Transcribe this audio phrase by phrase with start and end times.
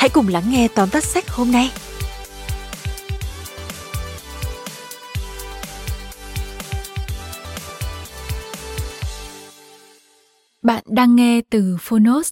[0.00, 1.70] hãy cùng lắng nghe tóm tắt sách hôm nay.
[10.62, 12.30] Bạn đang nghe từ Phonos.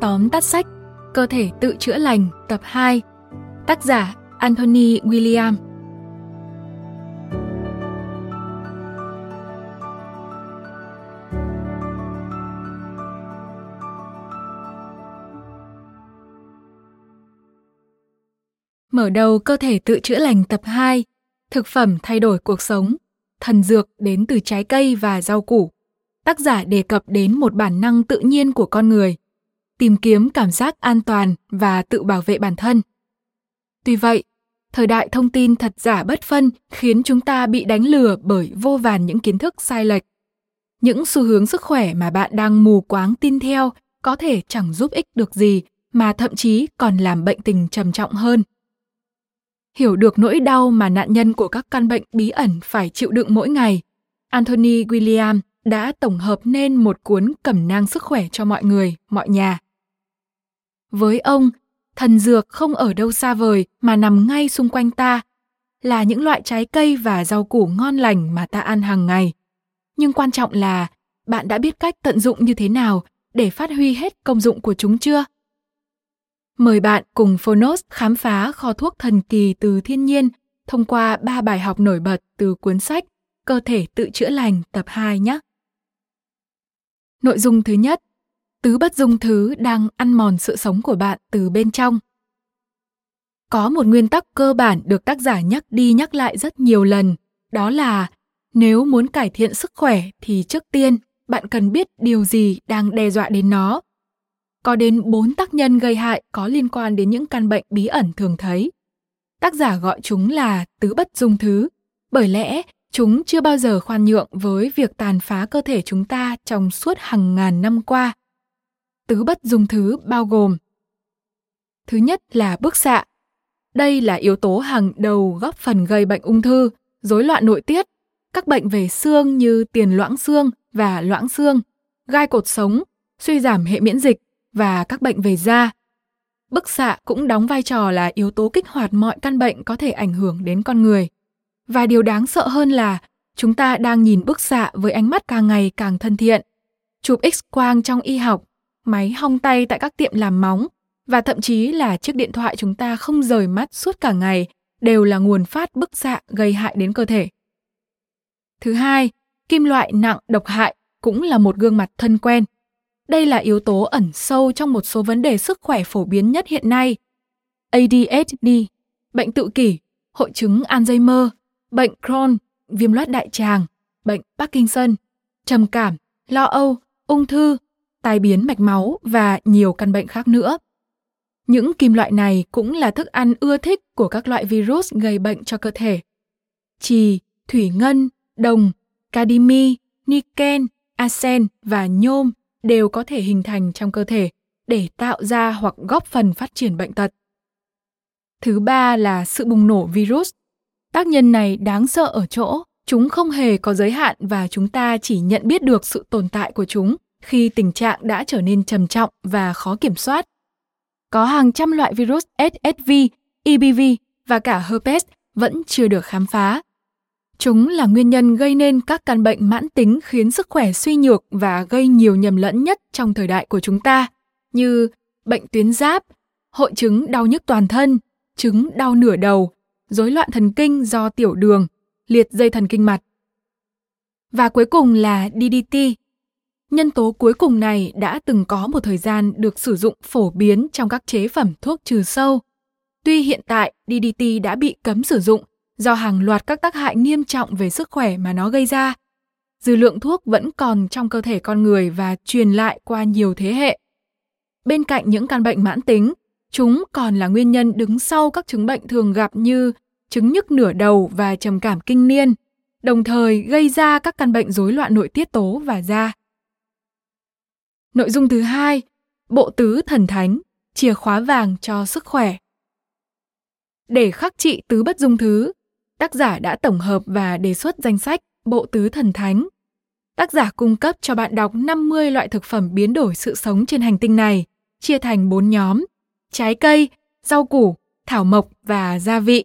[0.00, 0.66] Tóm tắt sách,
[1.14, 3.02] Cơ thể tự chữa lành, tập 2
[3.66, 5.67] Tác giả Anthony William
[18.98, 21.04] Mở đầu cơ thể tự chữa lành tập 2
[21.50, 22.94] Thực phẩm thay đổi cuộc sống
[23.40, 25.70] Thần dược đến từ trái cây và rau củ
[26.24, 29.16] Tác giả đề cập đến một bản năng tự nhiên của con người–
[29.78, 32.82] tìm kiếm cảm giác an toàn và tự bảo vệ bản thân.
[33.84, 34.24] Tuy vậy,
[34.72, 38.52] thời đại thông tin thật giả bất phân khiến chúng ta bị đánh lừa bởi
[38.54, 40.02] vô vàn những kiến thức sai lệch.
[40.80, 44.72] Những xu hướng sức khỏe mà bạn đang mù quáng tin theo có thể chẳng
[44.72, 48.42] giúp ích được gì mà thậm chí còn làm bệnh tình trầm trọng hơn.
[49.78, 53.10] Hiểu được nỗi đau mà nạn nhân của các căn bệnh bí ẩn phải chịu
[53.10, 53.82] đựng mỗi ngày,
[54.28, 58.96] Anthony William đã tổng hợp nên một cuốn cẩm nang sức khỏe cho mọi người,
[59.10, 59.58] mọi nhà.
[60.90, 61.50] Với ông,
[61.96, 65.20] thần dược không ở đâu xa vời mà nằm ngay xung quanh ta,
[65.82, 69.32] là những loại trái cây và rau củ ngon lành mà ta ăn hàng ngày.
[69.96, 70.86] Nhưng quan trọng là
[71.26, 73.02] bạn đã biết cách tận dụng như thế nào
[73.34, 75.24] để phát huy hết công dụng của chúng chưa?
[76.58, 80.28] Mời bạn cùng Phonos khám phá kho thuốc thần kỳ từ thiên nhiên
[80.66, 83.04] thông qua ba bài học nổi bật từ cuốn sách
[83.46, 85.38] Cơ thể tự chữa lành tập 2 nhé.
[87.22, 88.02] Nội dung thứ nhất,
[88.62, 91.98] tứ bất dung thứ đang ăn mòn sự sống của bạn từ bên trong
[93.50, 96.84] có một nguyên tắc cơ bản được tác giả nhắc đi nhắc lại rất nhiều
[96.84, 97.16] lần
[97.52, 98.10] đó là
[98.54, 100.96] nếu muốn cải thiện sức khỏe thì trước tiên
[101.28, 103.80] bạn cần biết điều gì đang đe dọa đến nó
[104.68, 107.86] có đến bốn tác nhân gây hại có liên quan đến những căn bệnh bí
[107.86, 108.72] ẩn thường thấy
[109.40, 111.68] tác giả gọi chúng là tứ bất dung thứ
[112.10, 112.62] bởi lẽ
[112.92, 116.70] chúng chưa bao giờ khoan nhượng với việc tàn phá cơ thể chúng ta trong
[116.70, 118.12] suốt hàng ngàn năm qua
[119.06, 120.56] tứ bất dung thứ bao gồm
[121.86, 123.04] Thứ nhất là bức xạ.
[123.74, 126.70] Đây là yếu tố hàng đầu góp phần gây bệnh ung thư,
[127.02, 127.86] rối loạn nội tiết,
[128.32, 131.60] các bệnh về xương như tiền loãng xương và loãng xương,
[132.06, 132.82] gai cột sống,
[133.18, 134.16] suy giảm hệ miễn dịch
[134.58, 135.70] và các bệnh về da.
[136.50, 139.76] Bức xạ cũng đóng vai trò là yếu tố kích hoạt mọi căn bệnh có
[139.76, 141.08] thể ảnh hưởng đến con người.
[141.66, 142.98] Và điều đáng sợ hơn là
[143.36, 146.42] chúng ta đang nhìn bức xạ với ánh mắt càng ngày càng thân thiện.
[147.02, 148.44] Chụp X quang trong y học
[148.84, 150.66] máy hong tay tại các tiệm làm móng
[151.06, 154.46] và thậm chí là chiếc điện thoại chúng ta không rời mắt suốt cả ngày
[154.80, 157.28] đều là nguồn phát bức xạ gây hại đến cơ thể.
[158.60, 159.10] Thứ hai,
[159.48, 162.44] kim loại nặng độc hại cũng là một gương mặt thân quen.
[163.08, 166.32] Đây là yếu tố ẩn sâu trong một số vấn đề sức khỏe phổ biến
[166.32, 166.96] nhất hiện nay.
[167.70, 168.48] ADHD,
[169.12, 169.78] bệnh tự kỷ,
[170.12, 171.28] hội chứng Alzheimer,
[171.70, 172.36] bệnh Crohn,
[172.68, 173.66] viêm loét đại tràng,
[174.04, 174.94] bệnh Parkinson,
[175.44, 175.96] trầm cảm,
[176.28, 176.76] lo âu,
[177.06, 177.56] ung thư,
[178.02, 180.58] tai biến mạch máu và nhiều căn bệnh khác nữa.
[181.46, 185.18] Những kim loại này cũng là thức ăn ưa thích của các loại virus gây
[185.18, 186.00] bệnh cho cơ thể.
[186.80, 187.18] Chì,
[187.48, 188.72] thủy ngân, đồng,
[189.12, 189.76] cadimi,
[190.06, 190.66] niken,
[190.96, 192.30] arsen và nhôm
[192.62, 194.30] đều có thể hình thành trong cơ thể
[194.66, 197.12] để tạo ra hoặc góp phần phát triển bệnh tật.
[198.42, 200.30] Thứ ba là sự bùng nổ virus.
[200.92, 204.68] Tác nhân này đáng sợ ở chỗ chúng không hề có giới hạn và chúng
[204.68, 208.40] ta chỉ nhận biết được sự tồn tại của chúng khi tình trạng đã trở
[208.40, 210.24] nên trầm trọng và khó kiểm soát.
[211.10, 212.90] Có hàng trăm loại virus SSV,
[213.42, 213.80] EBV
[214.26, 215.04] và cả herpes
[215.34, 216.62] vẫn chưa được khám phá.
[217.38, 220.96] Chúng là nguyên nhân gây nên các căn bệnh mãn tính khiến sức khỏe suy
[220.96, 224.06] nhược và gây nhiều nhầm lẫn nhất trong thời đại của chúng ta,
[224.52, 224.88] như
[225.24, 226.04] bệnh tuyến giáp,
[226.50, 227.98] hội chứng đau nhức toàn thân,
[228.36, 229.52] chứng đau nửa đầu,
[229.90, 231.66] rối loạn thần kinh do tiểu đường,
[232.06, 233.02] liệt dây thần kinh mặt.
[234.32, 235.76] Và cuối cùng là DDT.
[236.70, 240.30] Nhân tố cuối cùng này đã từng có một thời gian được sử dụng phổ
[240.30, 242.40] biến trong các chế phẩm thuốc trừ sâu.
[243.04, 245.44] Tuy hiện tại DDT đã bị cấm sử dụng
[245.78, 248.94] do hàng loạt các tác hại nghiêm trọng về sức khỏe mà nó gây ra,
[249.60, 253.34] dư lượng thuốc vẫn còn trong cơ thể con người và truyền lại qua nhiều
[253.34, 253.78] thế hệ.
[254.64, 256.12] Bên cạnh những căn bệnh mãn tính,
[256.50, 259.72] chúng còn là nguyên nhân đứng sau các chứng bệnh thường gặp như
[260.10, 262.34] chứng nhức nửa đầu và trầm cảm kinh niên,
[262.82, 266.12] đồng thời gây ra các căn bệnh rối loạn nội tiết tố và da.
[267.94, 268.82] Nội dung thứ hai,
[269.28, 270.38] bộ tứ thần thánh,
[270.74, 272.36] chìa khóa vàng cho sức khỏe.
[273.88, 275.52] Để khắc trị tứ bất dung thứ,
[275.98, 279.48] tác giả đã tổng hợp và đề xuất danh sách bộ tứ thần thánh.
[280.16, 283.66] Tác giả cung cấp cho bạn đọc 50 loại thực phẩm biến đổi sự sống
[283.66, 284.44] trên hành tinh này,
[284.80, 285.84] chia thành 4 nhóm:
[286.32, 286.88] trái cây,
[287.22, 289.44] rau củ, thảo mộc và gia vị.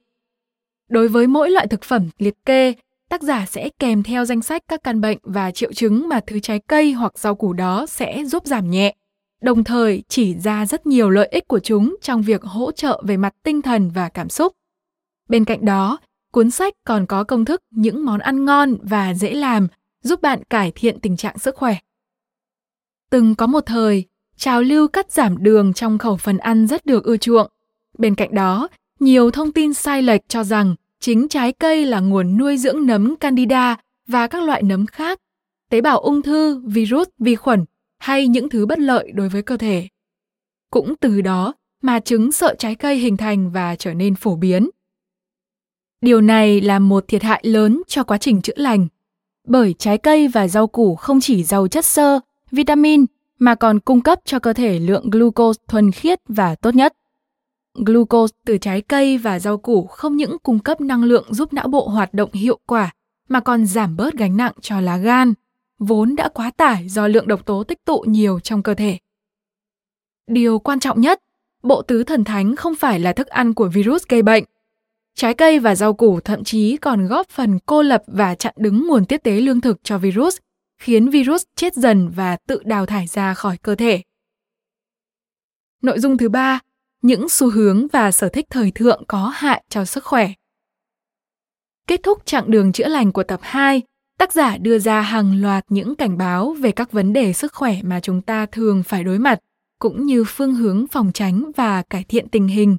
[0.90, 2.74] Đối với mỗi loại thực phẩm liệt kê,
[3.10, 6.40] tác giả sẽ kèm theo danh sách các căn bệnh và triệu chứng mà thứ
[6.40, 8.96] trái cây hoặc rau củ đó sẽ giúp giảm nhẹ,
[9.42, 13.18] đồng thời chỉ ra rất nhiều lợi ích của chúng trong việc hỗ trợ về
[13.18, 14.54] mặt tinh thần và cảm xúc.
[15.30, 16.00] Bên cạnh đó,
[16.34, 19.68] cuốn sách còn có công thức những món ăn ngon và dễ làm
[20.04, 21.76] giúp bạn cải thiện tình trạng sức khỏe.
[23.10, 24.06] Từng có một thời,
[24.38, 27.52] trào lưu cắt giảm đường trong khẩu phần ăn rất được ưa chuộng.
[27.98, 28.68] Bên cạnh đó,
[29.00, 33.16] nhiều thông tin sai lệch cho rằng chính trái cây là nguồn nuôi dưỡng nấm
[33.16, 33.76] candida
[34.08, 35.20] và các loại nấm khác,
[35.70, 37.66] tế bào ung thư, virus, vi khuẩn
[38.00, 39.88] hay những thứ bất lợi đối với cơ thể.
[40.72, 44.70] Cũng từ đó mà chứng sợ trái cây hình thành và trở nên phổ biến.
[46.04, 48.88] Điều này là một thiệt hại lớn cho quá trình chữa lành,
[49.48, 52.20] bởi trái cây và rau củ không chỉ giàu chất xơ,
[52.52, 53.06] vitamin
[53.40, 56.94] mà còn cung cấp cho cơ thể lượng glucose thuần khiết và tốt nhất.
[57.74, 61.68] Glucose từ trái cây và rau củ không những cung cấp năng lượng giúp não
[61.68, 62.92] bộ hoạt động hiệu quả
[63.30, 65.34] mà còn giảm bớt gánh nặng cho lá gan,
[65.80, 68.98] vốn đã quá tải do lượng độc tố tích tụ nhiều trong cơ thể.
[70.28, 71.20] Điều quan trọng nhất,
[71.64, 74.44] bộ tứ thần thánh không phải là thức ăn của virus gây bệnh.
[75.16, 78.88] Trái cây và rau củ thậm chí còn góp phần cô lập và chặn đứng
[78.88, 80.38] nguồn tiếp tế lương thực cho virus,
[80.78, 84.02] khiến virus chết dần và tự đào thải ra khỏi cơ thể.
[85.82, 86.60] Nội dung thứ ba,
[87.02, 90.32] những xu hướng và sở thích thời thượng có hại cho sức khỏe.
[91.88, 93.82] Kết thúc chặng đường chữa lành của tập 2,
[94.18, 97.76] tác giả đưa ra hàng loạt những cảnh báo về các vấn đề sức khỏe
[97.84, 99.40] mà chúng ta thường phải đối mặt,
[99.80, 102.78] cũng như phương hướng phòng tránh và cải thiện tình hình.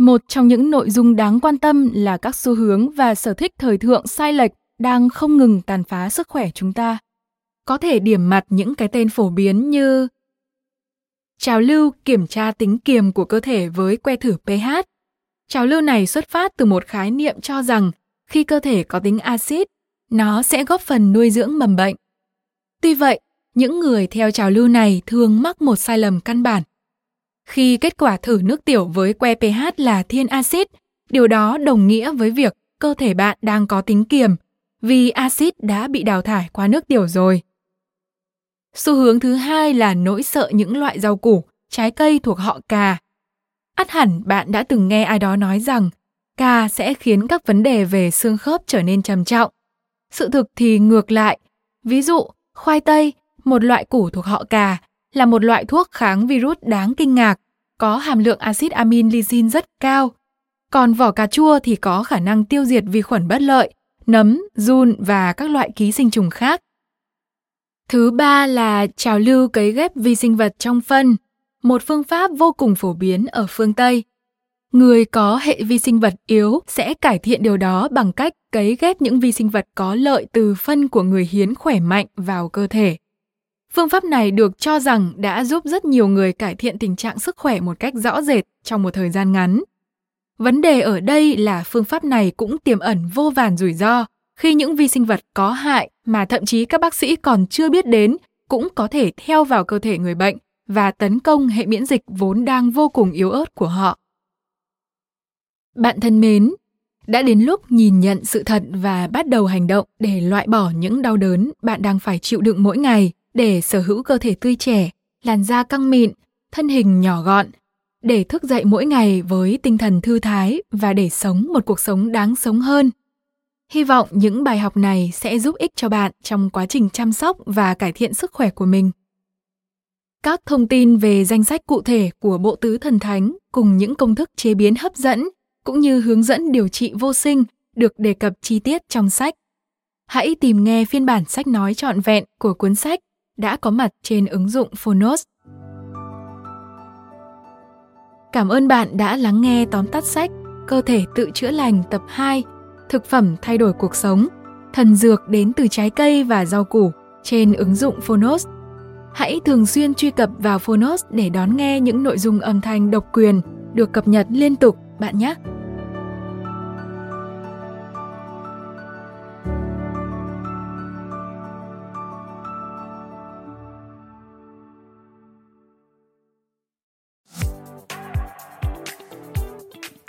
[0.00, 3.52] Một trong những nội dung đáng quan tâm là các xu hướng và sở thích
[3.58, 6.98] thời thượng sai lệch đang không ngừng tàn phá sức khỏe chúng ta.
[7.64, 10.08] Có thể điểm mặt những cái tên phổ biến như
[11.38, 14.68] Trào lưu kiểm tra tính kiềm của cơ thể với que thử pH.
[15.48, 17.90] Trào lưu này xuất phát từ một khái niệm cho rằng
[18.26, 19.68] khi cơ thể có tính axit,
[20.10, 21.96] nó sẽ góp phần nuôi dưỡng mầm bệnh.
[22.82, 23.20] Tuy vậy,
[23.54, 26.62] những người theo trào lưu này thường mắc một sai lầm căn bản.
[27.50, 30.68] Khi kết quả thử nước tiểu với que pH là thiên axit,
[31.10, 34.36] điều đó đồng nghĩa với việc cơ thể bạn đang có tính kiềm
[34.82, 37.42] vì axit đã bị đào thải qua nước tiểu rồi.
[38.74, 42.60] Xu hướng thứ hai là nỗi sợ những loại rau củ, trái cây thuộc họ
[42.68, 42.98] cà.
[43.76, 45.90] Ắt hẳn bạn đã từng nghe ai đó nói rằng
[46.36, 49.50] cà sẽ khiến các vấn đề về xương khớp trở nên trầm trọng.
[50.10, 51.38] Sự thực thì ngược lại.
[51.84, 53.12] Ví dụ, khoai tây,
[53.44, 54.78] một loại củ thuộc họ cà,
[55.14, 57.40] là một loại thuốc kháng virus đáng kinh ngạc,
[57.78, 60.10] có hàm lượng axit amin lysine rất cao.
[60.72, 63.74] Còn vỏ cà chua thì có khả năng tiêu diệt vi khuẩn bất lợi,
[64.06, 66.60] nấm, giun và các loại ký sinh trùng khác.
[67.88, 71.16] Thứ ba là trào lưu cấy ghép vi sinh vật trong phân,
[71.62, 74.04] một phương pháp vô cùng phổ biến ở phương Tây.
[74.72, 78.76] Người có hệ vi sinh vật yếu sẽ cải thiện điều đó bằng cách cấy
[78.80, 82.48] ghép những vi sinh vật có lợi từ phân của người hiến khỏe mạnh vào
[82.48, 82.96] cơ thể.
[83.74, 87.18] Phương pháp này được cho rằng đã giúp rất nhiều người cải thiện tình trạng
[87.18, 89.60] sức khỏe một cách rõ rệt trong một thời gian ngắn.
[90.38, 94.06] Vấn đề ở đây là phương pháp này cũng tiềm ẩn vô vàn rủi ro
[94.36, 97.70] khi những vi sinh vật có hại mà thậm chí các bác sĩ còn chưa
[97.70, 98.16] biết đến
[98.48, 100.36] cũng có thể theo vào cơ thể người bệnh
[100.66, 103.98] và tấn công hệ miễn dịch vốn đang vô cùng yếu ớt của họ.
[105.76, 106.54] Bạn thân mến,
[107.06, 110.70] đã đến lúc nhìn nhận sự thật và bắt đầu hành động để loại bỏ
[110.70, 114.34] những đau đớn bạn đang phải chịu đựng mỗi ngày để sở hữu cơ thể
[114.34, 114.90] tươi trẻ,
[115.24, 116.12] làn da căng mịn,
[116.52, 117.46] thân hình nhỏ gọn,
[118.02, 121.80] để thức dậy mỗi ngày với tinh thần thư thái và để sống một cuộc
[121.80, 122.90] sống đáng sống hơn.
[123.72, 127.12] Hy vọng những bài học này sẽ giúp ích cho bạn trong quá trình chăm
[127.12, 128.90] sóc và cải thiện sức khỏe của mình.
[130.22, 133.94] Các thông tin về danh sách cụ thể của bộ tứ thần thánh cùng những
[133.94, 135.28] công thức chế biến hấp dẫn
[135.64, 137.44] cũng như hướng dẫn điều trị vô sinh
[137.76, 139.34] được đề cập chi tiết trong sách.
[140.06, 143.00] Hãy tìm nghe phiên bản sách nói trọn vẹn của cuốn sách
[143.40, 145.22] đã có mặt trên ứng dụng Phonos.
[148.32, 150.30] Cảm ơn bạn đã lắng nghe tóm tắt sách
[150.66, 152.44] Cơ thể tự chữa lành tập 2
[152.88, 154.26] Thực phẩm thay đổi cuộc sống,
[154.72, 156.90] Thần dược đến từ trái cây và rau củ
[157.22, 158.46] trên ứng dụng Phonos.
[159.14, 162.90] Hãy thường xuyên truy cập vào Phonos để đón nghe những nội dung âm thanh
[162.90, 163.40] độc quyền
[163.74, 165.34] được cập nhật liên tục, bạn nhé.